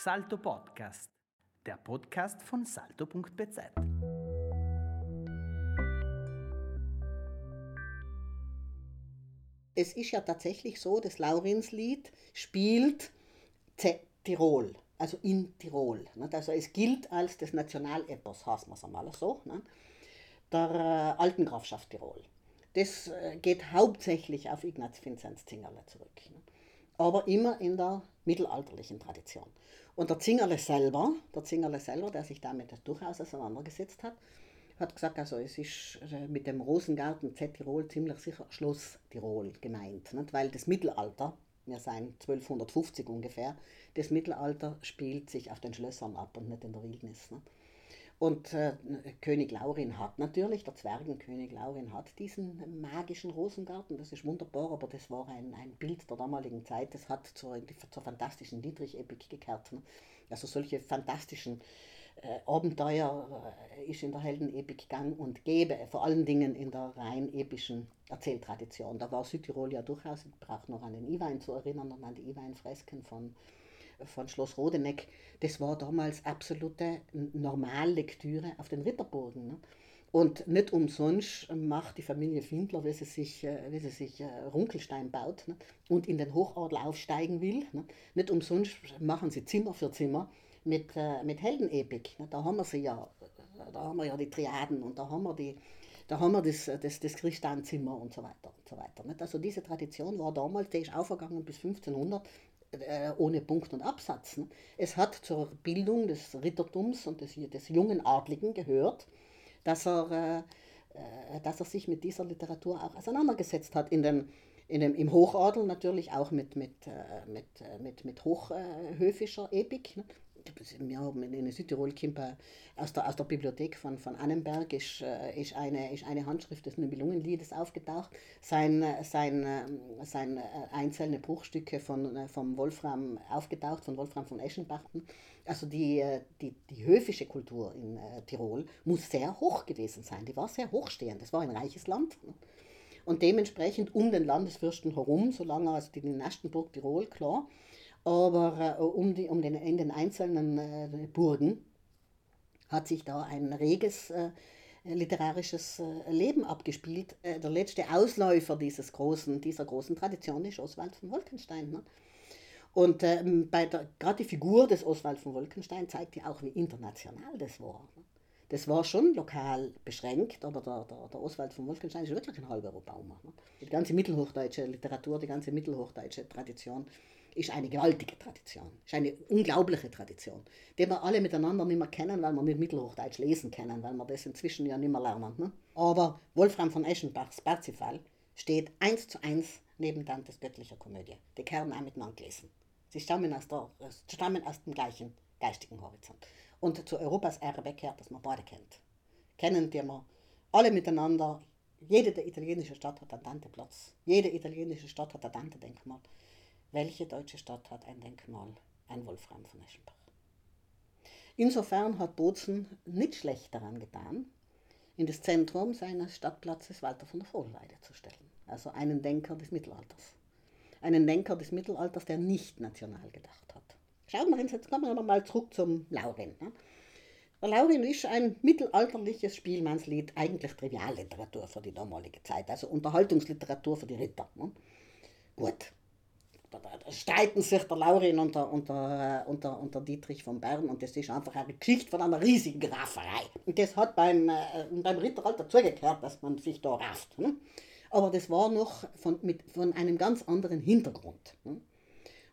Salto 0.00 0.36
Podcast, 0.36 1.10
der 1.66 1.76
Podcast 1.76 2.40
von 2.44 2.64
salto.bz. 2.64 3.58
Es 9.74 9.94
ist 9.94 10.12
ja 10.12 10.20
tatsächlich 10.20 10.80
so, 10.80 11.00
das 11.00 11.18
Laurinslied 11.18 12.12
spielt 12.32 13.10
Z 13.76 13.98
Tirol, 14.22 14.76
also 14.98 15.18
in 15.22 15.58
Tirol. 15.58 16.04
Also 16.30 16.52
es 16.52 16.72
gilt 16.72 17.10
als 17.10 17.36
das 17.38 17.52
Nationalepos, 17.52 18.46
heißt 18.46 18.68
man 18.68 18.78
es 18.78 18.84
einmal 18.84 19.12
so, 19.12 19.42
der 20.52 20.70
äh, 20.70 21.20
alten 21.20 21.44
Grafschaft 21.44 21.90
Tirol. 21.90 22.22
Das 22.74 23.08
äh, 23.08 23.36
geht 23.42 23.72
hauptsächlich 23.72 24.48
auf 24.48 24.62
Ignaz 24.62 25.04
Vinzenz 25.04 25.44
Zingerle 25.44 25.84
zurück. 25.86 26.12
Aber 26.98 27.26
immer 27.26 27.60
in 27.60 27.76
der 27.76 28.02
mittelalterlichen 28.24 29.00
Tradition. 29.00 29.46
Und 29.96 30.10
der 30.10 30.18
Zingerle 30.18 30.58
selber, 30.58 31.12
der 31.34 31.44
Zingerle 31.44 31.80
selber, 31.80 32.10
der 32.10 32.24
sich 32.24 32.40
damit 32.40 32.72
durchaus 32.84 33.20
auseinandergesetzt 33.20 34.02
hat, 34.02 34.14
hat 34.78 34.94
gesagt, 34.94 35.18
also 35.18 35.38
es 35.38 35.58
ist 35.58 35.98
äh, 36.12 36.28
mit 36.28 36.46
dem 36.46 36.60
Rosengarten 36.60 37.34
Z 37.34 37.54
Tirol 37.54 37.88
ziemlich 37.88 38.18
sicher 38.18 38.46
Schloss 38.50 38.98
Tirol 39.10 39.52
gemeint, 39.60 40.12
nicht? 40.12 40.32
weil 40.32 40.50
das 40.50 40.66
Mittelalter, 40.66 41.36
wir 41.66 41.80
sind 41.80 42.14
1250 42.20 43.08
ungefähr, 43.08 43.56
das 43.94 44.10
Mittelalter 44.10 44.78
spielt 44.82 45.30
sich 45.30 45.50
auf 45.50 45.58
den 45.60 45.74
Schlössern 45.74 46.14
ab 46.14 46.36
und 46.36 46.48
nicht 46.48 46.62
in 46.62 46.72
der 46.72 46.82
Wildnis. 46.82 47.30
Nicht? 47.30 47.42
Und 48.18 48.52
äh, 48.52 48.72
König 49.20 49.52
Laurin 49.52 49.96
hat 49.96 50.18
natürlich, 50.18 50.64
der 50.64 50.74
Zwergenkönig 50.74 51.52
Laurin 51.52 51.92
hat 51.92 52.18
diesen 52.18 52.80
magischen 52.80 53.30
Rosengarten, 53.30 53.96
das 53.96 54.12
ist 54.12 54.24
wunderbar, 54.24 54.72
aber 54.72 54.88
das 54.88 55.08
war 55.08 55.28
ein, 55.28 55.54
ein 55.54 55.70
Bild 55.76 56.10
der 56.10 56.16
damaligen 56.16 56.64
Zeit, 56.64 56.94
das 56.94 57.08
hat 57.08 57.28
zur, 57.28 57.62
zur 57.90 58.02
fantastischen 58.02 58.60
Dietrich-Epik 58.60 59.30
gekehrt. 59.30 59.70
Ne? 59.70 59.82
Also 60.30 60.48
solche 60.48 60.80
fantastischen 60.80 61.60
äh, 62.22 62.40
Abenteuer 62.44 63.54
äh, 63.78 63.88
ist 63.88 64.02
in 64.02 64.10
der 64.10 64.20
Heldenepik 64.20 64.88
gang 64.88 65.16
und 65.16 65.44
gäbe, 65.44 65.78
vor 65.88 66.04
allen 66.04 66.26
Dingen 66.26 66.56
in 66.56 66.72
der 66.72 66.92
rein 66.96 67.32
epischen 67.32 67.86
Erzähltradition. 68.08 68.98
Da 68.98 69.12
war 69.12 69.22
Südtirol 69.22 69.72
ja 69.72 69.82
durchaus, 69.82 70.24
ich 70.24 70.40
brauche 70.40 70.68
noch 70.72 70.82
an 70.82 70.94
den 70.94 71.06
Iwein 71.06 71.40
zu 71.40 71.52
erinnern 71.52 71.92
und 71.92 72.02
an 72.02 72.16
die 72.16 72.28
Iwein-Fresken 72.28 73.04
von 73.04 73.36
von 74.04 74.28
Schloss 74.28 74.56
Rodeneck, 74.56 75.08
das 75.40 75.60
war 75.60 75.76
damals 75.76 76.24
absolute 76.24 77.00
Normallektüre 77.12 78.52
auf 78.58 78.68
den 78.68 78.82
Ritterburgen. 78.82 79.48
Ne? 79.48 79.58
Und 80.10 80.46
nicht 80.46 80.72
umsonst 80.72 81.52
macht 81.54 81.98
die 81.98 82.02
Familie 82.02 82.40
Findler, 82.40 82.84
wie 82.84 82.92
sie 82.92 83.04
sich, 83.04 83.44
äh, 83.44 83.70
wie 83.70 83.78
sie 83.78 83.90
sich 83.90 84.20
äh, 84.20 84.26
Runkelstein 84.52 85.10
baut 85.10 85.44
ne? 85.46 85.56
und 85.88 86.08
in 86.08 86.16
den 86.16 86.32
Hochadel 86.32 86.78
aufsteigen 86.78 87.40
will. 87.42 87.66
Ne? 87.72 87.84
Nicht 88.14 88.30
umsonst 88.30 88.76
machen 89.00 89.30
sie 89.30 89.44
Zimmer 89.44 89.74
für 89.74 89.90
Zimmer 89.90 90.30
mit, 90.64 90.96
äh, 90.96 91.22
mit 91.24 91.42
Heldenepik. 91.42 92.18
Ne? 92.18 92.26
Da 92.30 92.42
haben 92.42 92.56
wir 92.56 92.64
sie 92.64 92.78
ja, 92.78 93.08
da 93.72 93.80
haben 93.80 93.96
wir 93.98 94.06
ja 94.06 94.16
die 94.16 94.30
Triaden 94.30 94.82
und 94.82 94.98
da 94.98 95.10
haben 95.10 95.24
wir 95.24 95.34
die, 95.34 95.56
da 96.06 96.18
haben 96.18 96.32
wir 96.32 96.40
das, 96.40 96.70
das, 96.80 97.00
das 97.00 97.14
Christianzimmer 97.14 98.00
und 98.00 98.14
so 98.14 98.22
weiter 98.22 98.50
und 98.56 98.66
so 98.66 98.78
weiter. 98.78 99.04
Also 99.18 99.38
diese 99.38 99.62
Tradition 99.62 100.18
war 100.18 100.32
damals, 100.32 100.70
die 100.70 100.78
ist 100.78 100.94
aufgegangen 100.94 101.44
bis 101.44 101.56
1500 101.56 102.26
äh, 102.72 103.12
ohne 103.16 103.40
Punkt 103.40 103.72
und 103.72 103.82
Absatz. 103.82 104.40
Es 104.76 104.96
hat 104.96 105.14
zur 105.14 105.50
Bildung 105.62 106.06
des 106.06 106.34
Rittertums 106.42 107.06
und 107.06 107.20
des, 107.20 107.34
des 107.34 107.68
jungen 107.68 108.04
Adligen 108.04 108.54
gehört, 108.54 109.06
dass 109.64 109.86
er, 109.86 110.44
äh, 110.94 111.36
äh, 111.36 111.40
dass 111.42 111.60
er 111.60 111.66
sich 111.66 111.88
mit 111.88 112.04
dieser 112.04 112.24
Literatur 112.24 112.82
auch 112.82 112.94
auseinandergesetzt 112.94 113.74
hat. 113.74 113.90
In 113.90 114.02
den, 114.02 114.28
in 114.68 114.80
dem, 114.82 114.94
Im 114.94 115.12
Hochadel 115.12 115.64
natürlich 115.64 116.12
auch 116.12 116.30
mit, 116.30 116.56
mit, 116.56 116.86
äh, 116.86 117.30
mit, 117.30 117.46
mit, 117.80 118.04
mit 118.04 118.24
hochhöfischer 118.24 119.48
Epik. 119.50 119.96
Ne? 119.96 120.04
Wir 120.80 120.98
haben 120.98 121.22
in 121.22 121.50
Südtirol 121.50 121.92
aus 122.76 122.92
der, 122.92 123.08
aus 123.08 123.16
der 123.16 123.24
Bibliothek 123.24 123.76
von, 123.76 123.98
von 123.98 124.16
Annenberg 124.16 124.72
ist, 124.72 125.02
äh, 125.02 125.38
ist, 125.40 125.56
eine, 125.56 125.92
ist 125.92 126.06
eine 126.06 126.26
Handschrift 126.26 126.64
des 126.66 126.78
Nibelungenliedes 126.78 127.52
aufgetaucht. 127.52 128.10
Sein, 128.40 128.84
sein, 129.02 129.80
sein 130.02 130.36
äh, 130.36 130.42
einzelne 130.72 131.18
Bruchstücke 131.18 131.80
von, 131.80 132.16
äh, 132.16 132.28
vom 132.28 132.56
Wolfram 132.56 133.18
aufgetaucht, 133.30 133.84
von 133.84 133.96
Wolfram 133.96 134.26
von 134.26 134.38
Eschenbachten. 134.38 135.06
Also 135.44 135.66
die, 135.66 136.04
die, 136.40 136.54
die 136.70 136.84
höfische 136.84 137.26
Kultur 137.26 137.74
in 137.74 137.98
Tirol 138.26 138.66
muss 138.84 139.10
sehr 139.10 139.40
hoch 139.40 139.64
gewesen 139.64 140.02
sein. 140.02 140.24
Die 140.26 140.36
war 140.36 140.46
sehr 140.46 140.70
hochstehend. 140.70 141.22
Das 141.22 141.32
war 141.32 141.40
ein 141.40 141.50
reiches 141.50 141.86
Land. 141.86 142.18
Und 143.06 143.22
dementsprechend 143.22 143.94
um 143.94 144.10
den 144.10 144.26
Landesfürsten 144.26 144.92
herum, 144.92 145.32
solange 145.32 145.70
also 145.70 145.90
die 145.90 146.02
Nastenburg 146.02 146.70
Tirol, 146.74 147.06
klar, 147.06 147.48
aber 148.04 148.76
äh, 148.78 148.82
um, 148.82 149.14
die, 149.14 149.28
um 149.28 149.42
den, 149.42 149.54
in 149.54 149.76
den 149.76 149.90
einzelnen 149.90 150.58
äh, 150.58 151.08
Burgen 151.12 151.64
hat 152.68 152.88
sich 152.88 153.04
da 153.04 153.22
ein 153.22 153.52
reges 153.52 154.10
äh, 154.10 154.30
literarisches 154.84 155.80
äh, 155.80 156.10
Leben 156.10 156.44
abgespielt. 156.44 157.16
Äh, 157.22 157.40
der 157.40 157.50
letzte 157.50 157.90
Ausläufer 157.90 158.56
dieses 158.56 158.92
großen, 158.92 159.40
dieser 159.40 159.64
großen 159.64 159.96
Tradition 159.96 160.44
ist 160.44 160.58
Oswald 160.58 160.96
von 160.96 161.10
Wolkenstein. 161.10 161.70
Ne? 161.70 161.82
Und 162.74 163.02
ähm, 163.02 163.50
gerade 163.98 164.16
die 164.18 164.28
Figur 164.28 164.66
des 164.66 164.84
Oswald 164.84 165.18
von 165.18 165.34
Wolkenstein 165.34 165.88
zeigt 165.88 166.16
ja 166.16 166.30
auch, 166.30 166.42
wie 166.42 166.48
international 166.48 167.36
das 167.36 167.60
war. 167.60 167.88
Ne? 167.96 168.04
Das 168.50 168.66
war 168.66 168.82
schon 168.82 169.14
lokal 169.14 169.72
beschränkt, 169.84 170.42
aber 170.42 170.62
der, 170.62 170.84
der, 170.84 171.08
der 171.08 171.22
Oswald 171.22 171.52
von 171.52 171.66
Wolkenstein 171.66 172.04
ist 172.04 172.10
wirklich 172.10 172.38
ein 172.38 172.48
halber 172.48 172.72
Baumer. 172.72 173.20
Ne? 173.22 173.32
Die 173.60 173.66
ganze 173.66 173.92
mittelhochdeutsche 173.92 174.64
Literatur, 174.64 175.18
die 175.18 175.26
ganze 175.26 175.52
mittelhochdeutsche 175.52 176.26
Tradition 176.28 176.86
ist 177.38 177.50
eine 177.50 177.68
gewaltige 177.68 178.18
Tradition, 178.18 178.70
ist 178.84 178.94
eine 178.94 179.14
unglaubliche 179.28 179.90
Tradition, 179.90 180.42
die 180.76 180.88
wir 180.88 181.02
alle 181.02 181.20
miteinander 181.20 181.64
nicht 181.64 181.78
mehr 181.78 181.88
kennen, 181.88 182.20
weil 182.20 182.32
wir 182.32 182.42
nicht 182.42 182.58
Mittelhochdeutsch 182.58 183.18
lesen 183.18 183.50
können, 183.50 183.82
weil 183.82 183.94
wir 183.94 184.04
das 184.04 184.26
inzwischen 184.26 184.66
ja 184.66 184.76
nicht 184.76 184.90
mehr 184.90 185.00
lernen. 185.00 185.34
Ne? 185.38 185.52
Aber 185.74 186.20
Wolfram 186.34 186.70
von 186.70 186.84
Eschenbachs 186.84 187.40
Parzifal 187.40 188.00
steht 188.34 188.72
eins 188.80 189.06
zu 189.08 189.22
eins 189.22 189.60
neben 189.78 190.04
Dantes 190.04 190.40
göttlicher 190.40 190.76
Komödie. 190.76 191.16
Die 191.36 191.44
können 191.44 191.72
auch 191.72 191.80
miteinander 191.80 192.24
lesen. 192.24 192.50
Sie 192.88 193.00
stammen 193.00 193.32
aus, 193.32 193.46
der, 193.46 193.68
stammen 194.10 194.42
aus 194.44 194.62
dem 194.62 194.74
gleichen 194.74 195.12
geistigen 195.40 195.80
Horizont. 195.80 196.26
Und 196.60 196.88
zu 196.88 196.98
Europas 196.98 197.38
Erbe 197.38 197.74
gehört, 197.74 198.00
dass 198.00 198.10
man 198.10 198.22
beide 198.22 198.42
kennt. 198.42 198.80
Kennen 199.36 199.70
die 199.70 199.82
wir 199.82 200.04
alle 200.52 200.70
miteinander. 200.72 201.42
Jede 201.88 202.20
italienische 202.26 202.74
Stadt 202.74 203.00
hat 203.00 203.12
einen 203.12 203.22
Dante-Platz. 203.22 203.94
Jede 204.04 204.34
italienische 204.34 204.88
Stadt 204.88 205.14
hat 205.14 205.24
ein 205.24 205.30
Dante-Denkmal. 205.30 206.00
Welche 206.70 207.06
deutsche 207.06 207.38
Stadt 207.38 207.70
hat 207.70 207.86
ein 207.86 207.98
Denkmal? 208.00 208.48
Ein 208.88 209.06
Wolfram 209.06 209.42
von 209.46 209.62
Eschenbach. 209.62 209.94
Insofern 211.36 211.98
hat 211.98 212.14
Bozen 212.16 212.66
nicht 212.84 213.14
schlecht 213.14 213.54
daran 213.54 213.80
getan, 213.80 214.26
in 214.98 215.06
das 215.06 215.22
Zentrum 215.22 215.72
seines 215.72 216.16
Stadtplatzes 216.16 216.82
Walter 216.82 217.06
von 217.06 217.20
der 217.20 217.28
Vogelweide 217.28 217.74
zu 217.80 217.94
stellen. 217.94 218.30
Also 218.46 218.70
einen 218.70 219.00
Denker 219.00 219.34
des 219.34 219.50
Mittelalters. 219.50 220.16
Einen 220.82 221.06
Denker 221.06 221.36
des 221.36 221.52
Mittelalters, 221.52 222.04
der 222.04 222.18
nicht 222.18 222.60
national 222.60 223.08
gedacht 223.12 223.54
hat. 223.54 223.76
Schauen 224.06 224.28
wir 224.28 224.38
uns, 224.38 224.52
jetzt 224.52 224.68
kommen 224.68 224.94
wir 224.94 225.02
mal 225.02 225.24
zurück 225.24 225.54
zum 225.54 225.86
Laurin. 225.88 226.34
Ne? 226.40 226.52
Der 227.40 227.48
Laurin 227.48 227.82
ist 227.84 228.04
ein 228.04 228.36
mittelalterliches 228.42 229.36
Spielmannslied, 229.36 230.12
eigentlich 230.16 230.52
Trivialliteratur 230.52 231.48
für 231.48 231.62
die 231.62 231.72
damalige 231.72 232.22
Zeit, 232.24 232.50
also 232.50 232.66
Unterhaltungsliteratur 232.68 233.76
für 233.78 233.86
die 233.86 233.94
Ritter. 233.94 234.28
Ne? 234.34 234.50
Gut, 235.36 235.72
da, 236.50 236.58
da, 236.58 236.92
streiten 236.92 237.42
sich 237.42 237.62
der 237.62 237.76
Laurin 237.76 238.18
und 238.18 238.34
der, 238.34 238.50
und, 238.52 238.68
der, 238.68 239.24
und, 239.26 239.44
der, 239.44 239.58
und 239.58 239.74
der 239.74 239.82
Dietrich 239.82 240.22
von 240.22 240.40
Bern 240.40 240.68
und 240.68 240.82
das 240.82 240.96
ist 240.96 241.10
einfach 241.10 241.34
eine 241.34 241.54
Geschichte 241.54 241.90
von 241.90 242.02
einer 242.02 242.20
riesigen 242.20 242.72
Rafferei. 242.72 243.22
Und 243.46 243.58
das 243.58 243.76
hat 243.76 243.94
beim, 243.96 244.28
äh, 244.28 244.34
beim 244.70 244.98
Ritteralter 244.98 245.48
zugekehrt, 245.48 246.02
dass 246.02 246.22
man 246.22 246.38
sich 246.38 246.60
da 246.60 246.74
rafft. 246.74 247.18
Ne? 247.18 247.34
Aber 247.90 248.10
das 248.10 248.28
war 248.30 248.48
noch 248.48 248.84
von, 248.96 249.18
mit, 249.22 249.42
von 249.52 249.72
einem 249.74 249.98
ganz 249.98 250.22
anderen 250.22 250.60
Hintergrund. 250.60 251.34
Ne? 251.44 251.60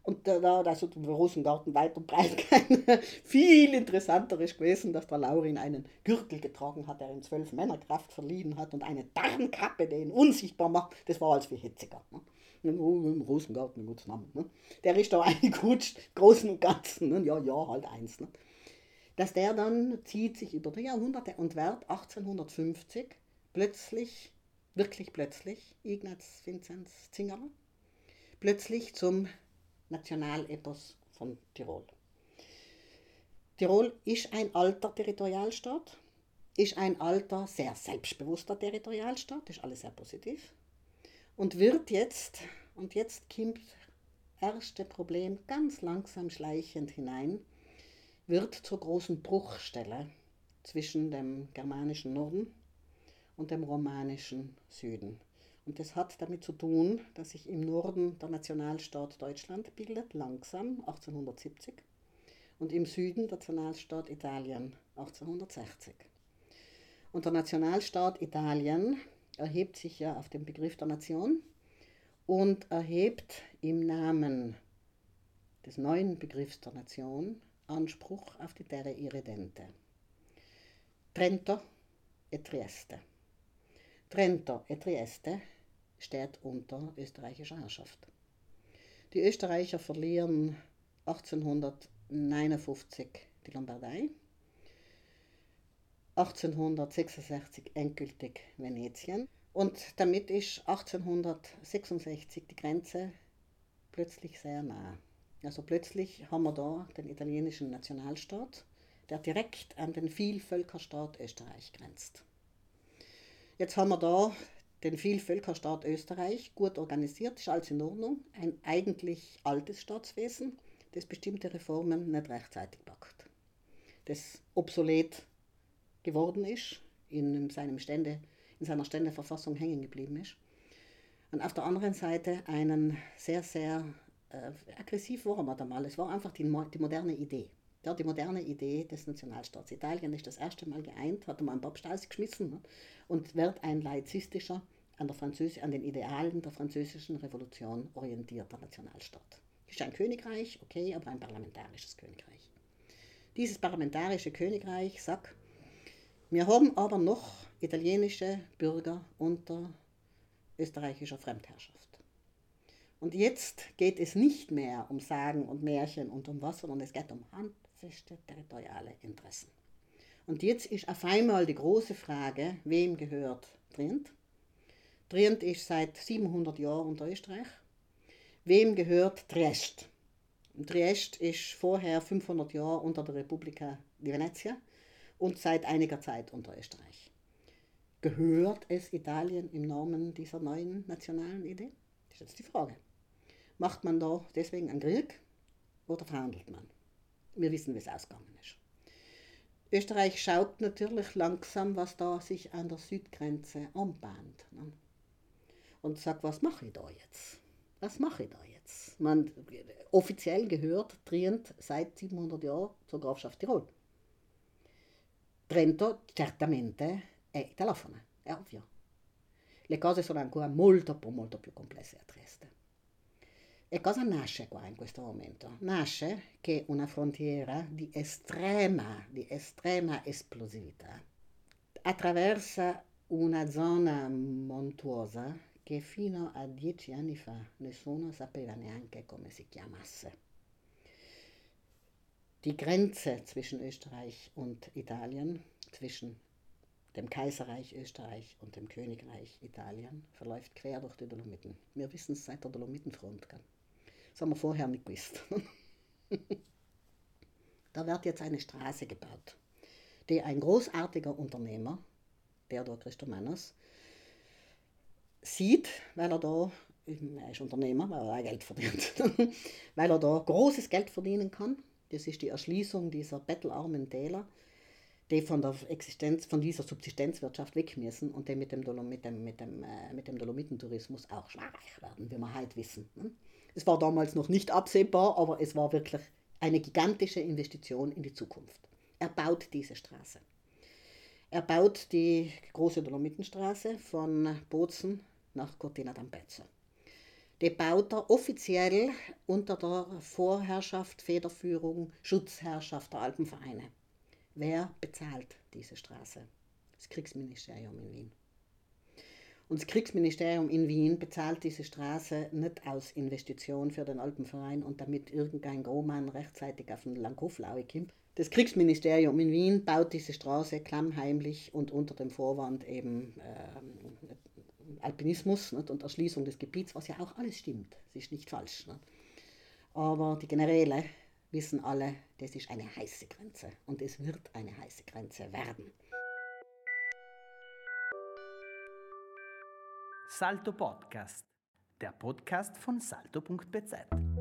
Und 0.06 0.28
da, 0.28 0.38
da 0.38 0.62
also 0.62 0.86
der 0.86 1.12
Rosengarten 1.12 1.74
weiter 1.74 2.00
breit 2.00 2.42
viel 3.24 3.74
interessanter 3.74 4.40
ist 4.40 4.58
gewesen, 4.58 4.94
dass 4.94 5.08
der 5.08 5.18
Laurin 5.18 5.58
einen 5.58 5.88
Gürtel 6.04 6.40
getragen 6.40 6.86
hat, 6.86 7.02
der 7.02 7.10
ihm 7.10 7.24
zwölf 7.24 7.52
Männerkraft 7.54 8.14
verliehen 8.14 8.56
hat 8.58 8.76
und 8.76 8.84
eine 8.84 9.06
Darnkappe, 9.16 9.88
die 9.88 9.96
ihn 9.96 10.12
unsichtbar 10.12 10.70
macht. 10.70 10.96
Das 11.08 11.20
war 11.20 11.34
als 11.34 11.48
viel 11.48 11.58
hitziger. 11.58 12.04
Ne? 12.12 12.22
Im 12.70 13.22
Rosengarten, 13.22 13.84
ein 13.84 13.86
guter 13.88 14.08
Name. 14.08 14.26
Ne? 14.34 14.46
Der 14.84 14.96
ist 14.96 15.14
da 15.14 15.22
eingerutscht, 15.22 16.00
großen 16.16 16.50
und 16.50 16.62
ganzen. 16.62 17.10
Ne? 17.10 17.24
Ja, 17.26 17.40
ja, 17.40 17.68
halt 17.68 17.86
eins. 17.86 18.20
Ne? 18.20 18.28
Dass 19.16 19.34
der 19.34 19.54
dann 19.54 20.00
zieht 20.06 20.38
sich 20.38 20.54
über 20.54 20.72
die 20.72 20.82
Jahrhunderte 20.82 21.36
und 21.38 21.56
wird 21.56 21.90
1850 21.90 23.16
plötzlich, 23.54 24.32
wirklich 24.74 25.14
plötzlich, 25.14 25.76
Ignaz 25.84 26.42
Vinzenz 26.46 27.12
Zingerer, 27.12 27.48
plötzlich 28.40 28.94
zum 28.94 29.28
Nationalepos 29.90 30.98
von 31.12 31.38
Tirol. 31.54 31.84
Tirol 33.58 33.94
ist 34.04 34.34
ein 34.34 34.54
alter 34.54 34.94
Territorialstaat, 34.94 35.98
ist 36.58 36.78
ein 36.78 37.00
alter, 37.00 37.48
sehr 37.48 37.74
selbstbewusster 37.76 38.60
Territorialstaat, 38.60 39.50
ist 39.50 39.64
alles 39.64 39.82
sehr 39.82 39.92
positiv. 39.92 40.52
Und 41.38 41.60
wird 41.60 41.92
jetzt, 41.92 42.40
und 42.76 42.96
jetzt 42.96 43.24
kommt 43.30 43.60
erste 44.40 44.86
Problem 44.86 45.40
ganz 45.48 45.82
langsam 45.82 46.30
schleichend 46.30 46.92
hinein, 46.92 47.40
wird 48.28 48.56
zur 48.56 48.80
großen 48.80 49.22
Bruchstelle 49.22 50.10
zwischen 50.64 51.12
dem 51.12 51.50
germanischen 51.54 52.14
Norden 52.14 52.54
und 53.36 53.52
dem 53.52 53.64
romanischen 53.64 54.56
Süden. 54.70 55.20
Und 55.66 55.80
das 55.80 55.96
hat 55.96 56.22
damit 56.22 56.44
zu 56.44 56.54
tun, 56.54 57.02
dass 57.16 57.32
sich 57.32 57.50
im 57.50 57.60
Norden 57.60 58.18
der 58.20 58.30
Nationalstaat 58.30 59.22
Deutschland 59.22 59.76
bildet, 59.76 60.14
langsam 60.14 60.80
1870, 60.86 61.74
und 62.60 62.72
im 62.72 62.86
Süden 62.86 63.28
der 63.28 63.38
Nationalstaat 63.38 64.10
Italien 64.10 64.74
1860. 64.96 65.94
Und 67.12 67.26
der 67.26 67.34
Nationalstaat 67.34 68.22
Italien 68.22 69.02
erhebt 69.38 69.78
sich 69.78 70.00
ja 70.00 70.16
auf 70.16 70.30
den 70.30 70.46
Begriff 70.46 70.78
der 70.78 70.88
Nation 70.88 71.42
und 72.26 72.72
erhebt 72.72 73.44
im 73.62 73.86
Namen 73.86 74.56
des 75.66 75.78
neuen 75.78 76.18
Begriffs 76.18 76.60
der 76.60 76.74
Nation 76.74 77.40
Anspruch 77.68 78.40
auf 78.40 78.54
die 78.54 78.64
Terre 78.64 78.92
Irredente. 78.92 79.64
Trento 81.14 81.60
e 82.30 82.38
Trieste. 82.38 83.00
Trento 84.10 84.64
e 84.68 84.76
Trieste 84.76 85.42
steht 85.98 86.40
unter 86.44 86.94
österreichischer 86.98 87.60
Herrschaft. 87.60 88.08
Die 89.14 89.22
Österreicher 89.22 89.80
verlieren 89.80 90.58
1859 91.06 93.08
die 93.48 93.52
Lombardei, 93.52 94.10
1866 96.16 97.72
endgültig 97.74 98.42
Venetien 98.58 99.28
und 99.52 99.78
damit 99.98 100.30
ist 100.32 100.60
1866 100.68 102.44
die 102.50 102.56
Grenze 102.56 103.12
plötzlich 103.92 104.40
sehr 104.40 104.64
nah. 104.64 104.98
Also 105.44 105.62
plötzlich 105.62 106.30
haben 106.32 106.44
wir 106.44 106.54
da 106.54 106.88
den 106.98 107.10
italienischen 107.10 107.70
Nationalstaat, 107.70 108.66
der 109.10 109.20
direkt 109.20 109.78
an 109.78 109.94
den 109.94 110.10
Vielvölkerstaat 110.10 111.20
Österreich 111.20 111.72
grenzt. 111.74 112.24
Jetzt 113.58 113.78
haben 113.78 113.90
wir 113.90 113.98
da 113.98 114.36
den 114.84 114.98
Vielvölkerstaat 114.98 115.86
Österreich, 115.86 116.54
gut 116.56 116.78
organisiert, 116.78 117.40
ist 117.40 117.50
alles 117.50 117.72
in 117.72 117.82
Ordnung, 117.82 118.24
ein 118.34 118.58
eigentlich 118.64 119.38
altes 119.44 119.82
Staatswesen, 119.82 120.58
das 120.94 121.06
bestimmte 121.06 121.54
Reformen 121.54 122.12
nicht 122.12 122.30
rechtzeitig 122.30 122.84
packt. 122.86 123.30
Das 124.06 124.42
obsolet 124.54 125.26
geworden 126.06 126.46
ist, 126.46 126.82
in, 127.10 127.50
seinem 127.50 127.80
Stände, 127.80 128.20
in 128.60 128.66
seiner 128.66 128.86
Ständeverfassung 128.86 129.56
hängen 129.56 129.82
geblieben 129.82 130.16
ist. 130.18 130.38
Und 131.32 131.42
auf 131.42 131.54
der 131.54 131.66
anderen 131.66 131.94
Seite 131.94 132.44
einen 132.46 132.98
sehr, 133.18 133.44
sehr 133.44 133.84
äh, 134.30 134.52
aggressiv 134.80 135.26
war 135.26 135.44
man 135.44 135.60
einmal. 135.60 135.86
Es 135.86 135.98
war 135.98 136.10
einfach 136.10 136.32
die, 136.32 136.44
die 136.44 136.80
moderne 136.80 137.14
Idee. 137.14 137.50
Ja, 137.84 137.94
die 137.94 138.04
moderne 138.04 138.42
Idee 138.42 138.86
des 138.86 139.06
Nationalstaats. 139.06 139.72
Italien 139.72 140.14
ist 140.14 140.26
das 140.26 140.38
erste 140.38 140.68
Mal 140.68 140.82
geeint, 140.82 141.28
hat 141.28 141.42
man 141.42 141.54
einen 141.54 141.62
Papst 141.62 141.86
ausgeschmissen 141.86 142.50
ne? 142.50 142.62
und 143.08 143.36
wird 143.36 143.64
ein 143.64 143.82
laizistischer, 143.82 144.62
an, 144.98 145.08
der 145.08 145.16
Französ 145.16 145.60
an 145.60 145.72
den 145.72 145.84
Idealen 145.84 146.42
der 146.42 146.52
französischen 146.52 147.18
Revolution 147.18 147.90
orientierter 147.94 148.58
Nationalstaat. 148.58 149.42
Ist 149.68 149.82
ein 149.82 149.94
Königreich, 149.94 150.60
okay, 150.64 150.96
aber 150.96 151.12
ein 151.12 151.20
parlamentarisches 151.20 151.98
Königreich. 151.98 152.50
Dieses 153.36 153.60
parlamentarische 153.60 154.32
Königreich 154.32 155.04
sagt, 155.04 155.36
wir 156.36 156.48
haben 156.48 156.76
aber 156.76 156.98
noch 156.98 157.32
italienische 157.62 158.42
Bürger 158.58 159.00
unter 159.18 159.70
österreichischer 160.60 161.18
Fremdherrschaft. 161.18 161.88
Und 163.00 163.16
jetzt 163.16 163.64
geht 163.78 164.02
es 164.02 164.16
nicht 164.16 164.52
mehr 164.52 164.86
um 164.90 165.00
Sagen 165.00 165.44
und 165.44 165.64
Märchen 165.64 166.10
und 166.10 166.28
um 166.28 166.42
was, 166.42 166.60
sondern 166.60 166.82
es 166.82 166.92
geht 166.92 167.10
um 167.10 167.24
handfeste 167.32 168.18
territoriale 168.28 168.96
Interessen. 169.02 169.48
Und 170.28 170.44
jetzt 170.44 170.66
ist 170.66 170.90
auf 170.90 171.06
einmal 171.06 171.46
die 171.46 171.56
große 171.56 171.96
Frage, 171.96 172.58
wem 172.66 172.98
gehört 172.98 173.48
Trient? 173.74 174.12
Trient 175.08 175.42
ist 175.42 175.66
seit 175.66 175.96
700 175.96 176.60
Jahren 176.60 176.88
unter 176.88 177.08
Österreich. 177.08 177.48
Wem 178.44 178.76
gehört 178.76 179.30
Triest? 179.30 179.88
Triest 180.68 181.16
ist 181.16 181.54
vorher 181.54 182.02
500 182.02 182.52
Jahre 182.52 182.80
unter 182.80 183.04
der 183.06 183.16
Republika 183.16 183.80
di 184.00 184.12
Venezia 184.12 184.58
und 185.18 185.38
seit 185.38 185.66
einiger 185.66 186.00
Zeit 186.00 186.34
unter 186.34 186.58
Österreich. 186.58 187.12
Gehört 188.02 188.66
es 188.68 188.94
Italien 188.94 189.50
im 189.52 189.64
Namen 189.64 190.14
dieser 190.14 190.40
neuen 190.40 190.86
nationalen 190.88 191.46
Idee? 191.46 191.72
Das 192.10 192.16
ist 192.16 192.22
jetzt 192.22 192.40
die 192.40 192.44
Frage. 192.44 192.76
Macht 193.58 193.84
man 193.84 194.00
da 194.00 194.24
deswegen 194.36 194.70
einen 194.70 194.80
Krieg 194.80 195.20
oder 195.88 196.06
verhandelt 196.06 196.50
man? 196.50 196.68
Wir 197.36 197.52
wissen, 197.52 197.74
wie 197.74 197.80
es 197.80 197.88
ausgegangen 197.88 198.38
ist. 198.42 198.58
Österreich 199.72 200.22
schaut 200.22 200.62
natürlich 200.62 201.16
langsam, 201.16 201.76
was 201.76 201.98
da 201.98 202.22
sich 202.22 202.54
an 202.54 202.70
der 202.70 202.78
Südgrenze 202.78 203.70
anbahnt. 203.74 204.46
Ne? 204.52 204.72
Und 205.82 205.98
sagt, 205.98 206.24
was 206.24 206.42
mache 206.42 206.68
ich 206.68 206.74
da 206.74 206.88
jetzt? 206.90 207.40
Was 207.80 208.00
mache 208.00 208.24
ich 208.24 208.30
da 208.30 208.38
jetzt? 208.54 209.00
Man, 209.00 209.32
offiziell 209.92 210.48
gehört 210.48 210.98
Trient 211.06 211.54
seit 211.60 211.98
700 211.98 212.44
Jahren 212.44 212.70
zur 212.88 213.02
Grafschaft 213.02 213.40
Tirol. 213.40 213.68
Trento 215.48 216.02
certamente 216.14 217.08
è 217.30 217.38
italofono, 217.38 218.02
è 218.24 218.34
ovvio. 218.34 218.68
Le 219.68 219.78
cose 219.78 220.02
sono 220.02 220.20
ancora 220.20 220.48
molto, 220.48 221.00
molto 221.12 221.38
più 221.38 221.54
complesse 221.54 221.98
a 221.98 222.04
Trieste. 222.04 222.52
E 223.68 223.80
cosa 223.80 224.02
nasce 224.02 224.48
qua 224.48 224.66
in 224.66 224.76
questo 224.76 225.02
momento? 225.02 225.58
Nasce 225.60 226.38
che 226.42 226.66
una 226.70 226.88
frontiera 226.88 227.64
di 227.70 227.90
estrema, 227.94 229.06
di 229.10 229.26
estrema 229.30 230.04
esplosività 230.04 231.00
attraversa 231.84 232.84
una 233.08 233.48
zona 233.48 234.08
montuosa 234.08 235.38
che 235.62 235.80
fino 235.80 236.32
a 236.34 236.48
dieci 236.48 236.92
anni 236.92 237.16
fa 237.16 237.38
nessuno 237.58 238.12
sapeva 238.12 238.56
neanche 238.56 239.06
come 239.06 239.30
si 239.30 239.46
chiamasse. 239.48 240.18
Die 242.46 242.56
Grenze 242.56 243.24
zwischen 243.26 243.60
Österreich 243.60 244.30
und 244.36 244.70
Italien, 244.76 245.42
zwischen 245.72 246.16
dem 246.96 247.10
Kaiserreich 247.10 247.74
Österreich 247.74 248.38
und 248.40 248.56
dem 248.56 248.70
Königreich 248.70 249.40
Italien, 249.42 250.06
verläuft 250.14 250.54
quer 250.54 250.80
durch 250.80 250.96
die 250.96 251.08
Dolomiten. 251.08 251.58
Wir 251.74 251.92
wissen 251.92 252.12
es 252.12 252.24
seit 252.24 252.44
der 252.44 252.52
Dolomitenfront. 252.52 253.26
Das 254.12 254.22
haben 254.22 254.30
wir 254.30 254.36
vorher 254.36 254.68
nicht 254.68 254.86
gewusst. 254.86 255.24
da 257.74 257.88
wird 257.88 258.06
jetzt 258.06 258.22
eine 258.22 258.40
Straße 258.40 258.86
gebaut, 258.86 259.36
die 260.08 260.22
ein 260.22 260.40
großartiger 260.40 261.18
Unternehmer, 261.18 261.80
Theodor 262.48 262.78
Christomanos, 262.78 263.56
sieht, 265.24 265.68
weil 265.96 266.12
er 266.12 266.20
da, 266.20 266.52
er 266.86 267.32
ist 267.32 267.42
Unternehmer, 267.42 267.90
weil 267.90 268.20
er 268.20 268.22
Geld 268.22 268.44
verdient, 268.44 268.94
weil 269.76 269.90
er 269.90 269.98
da 269.98 270.24
großes 270.24 270.70
Geld 270.70 270.92
verdienen 270.92 271.32
kann. 271.32 271.58
Das 271.90 272.08
ist 272.08 272.22
die 272.22 272.30
Erschließung 272.30 272.92
dieser 272.92 273.20
bettelarmen 273.20 273.90
Täler, 273.90 274.28
die 275.12 275.22
von 275.22 275.42
der 275.42 275.56
Existenz, 275.70 276.26
von 276.26 276.42
dieser 276.42 276.64
Subsistenzwirtschaft 276.64 277.56
weg 277.56 277.78
müssen 277.78 278.12
und 278.12 278.28
die 278.28 278.36
mit 278.36 278.52
dem, 278.52 278.64
Dolom, 278.64 278.90
mit 278.90 279.06
dem, 279.06 279.24
mit 279.24 279.40
dem, 279.40 279.64
äh, 279.64 279.94
mit 279.94 280.08
dem 280.08 280.18
Dolomitentourismus 280.18 281.10
auch 281.12 281.30
schwierig 281.30 281.82
werden, 281.82 282.10
wie 282.10 282.18
wir 282.18 282.34
heute 282.34 282.56
wissen. 282.56 282.90
Ne? 282.96 283.12
Es 283.54 283.68
war 283.68 283.78
damals 283.78 284.16
noch 284.16 284.30
nicht 284.30 284.52
absehbar, 284.52 285.18
aber 285.18 285.40
es 285.40 285.56
war 285.56 285.72
wirklich 285.72 286.02
eine 286.40 286.60
gigantische 286.60 287.20
Investition 287.20 287.92
in 287.92 288.04
die 288.04 288.14
Zukunft. 288.14 288.60
Er 289.00 289.10
baut 289.10 289.48
diese 289.54 289.76
Straße. 289.76 290.20
Er 291.32 291.42
baut 291.42 291.92
die 291.92 292.32
große 292.54 292.82
Dolomitenstraße 292.82 293.78
von 293.78 294.40
Bozen 294.50 295.02
nach 295.34 295.58
Cortina 295.60 295.92
d'Ampezzo. 295.92 296.44
Die 297.42 297.50
baut 297.50 297.92
er 297.92 298.10
offiziell 298.10 298.92
unter 299.26 299.58
der 299.58 299.88
Vorherrschaft, 300.00 301.02
Federführung, 301.02 301.92
Schutzherrschaft 302.02 302.94
der 302.94 303.02
Alpenvereine. 303.02 303.64
Wer 304.36 304.72
bezahlt 304.80 305.36
diese 305.54 305.76
Straße? 305.76 306.22
Das 306.78 306.88
Kriegsministerium 306.88 307.78
in 307.78 307.94
Wien. 307.94 308.12
Und 309.50 309.60
das 309.60 309.68
Kriegsministerium 309.68 310.50
in 310.50 310.70
Wien 310.70 310.98
bezahlt 310.98 311.44
diese 311.44 311.66
Straße 311.66 312.30
nicht 312.32 312.66
aus 312.66 312.92
Investition 312.94 313.70
für 313.70 313.84
den 313.84 314.00
Alpenverein 314.00 314.64
und 314.64 314.80
damit 314.80 315.12
irgendein 315.12 315.62
Grohmann 315.62 316.08
rechtzeitig 316.10 316.72
auf 316.72 316.84
den 316.84 316.96
Langkoflaue 316.96 317.66
kommt. 317.66 317.94
Das 318.16 318.30
Kriegsministerium 318.30 319.20
in 319.20 319.32
Wien 319.32 319.66
baut 319.66 319.92
diese 319.92 320.14
Straße 320.14 320.62
klammheimlich 320.62 321.54
und 321.54 321.72
unter 321.72 321.96
dem 321.96 322.10
Vorwand 322.10 322.66
eben 322.66 323.14
äh, 323.20 324.35
Alpinismus 324.84 325.52
nicht, 325.52 325.70
und 325.70 325.84
Erschließung 325.84 326.26
des 326.26 326.40
Gebiets, 326.40 326.76
was 326.76 326.88
ja 326.88 327.00
auch 327.00 327.18
alles 327.18 327.38
stimmt. 327.38 327.76
Das 327.94 328.04
ist 328.04 328.12
nicht 328.12 328.30
falsch. 328.30 328.68
Nicht. 328.68 328.80
Aber 329.74 330.18
die 330.22 330.28
Generäle 330.28 330.86
wissen 331.32 331.64
alle, 331.64 331.96
das 332.18 332.36
ist 332.36 332.50
eine 332.50 332.74
heiße 332.76 333.08
Grenze 333.08 333.52
und 333.66 333.82
es 333.82 334.00
wird 334.00 334.30
eine 334.34 334.58
heiße 334.58 334.84
Grenze 334.84 335.32
werden. 335.34 335.72
Salto 340.08 340.54
Podcast, 340.54 341.26
der 341.82 341.92
Podcast 341.92 342.58
von 342.58 342.80
salto.bz. 342.80 344.15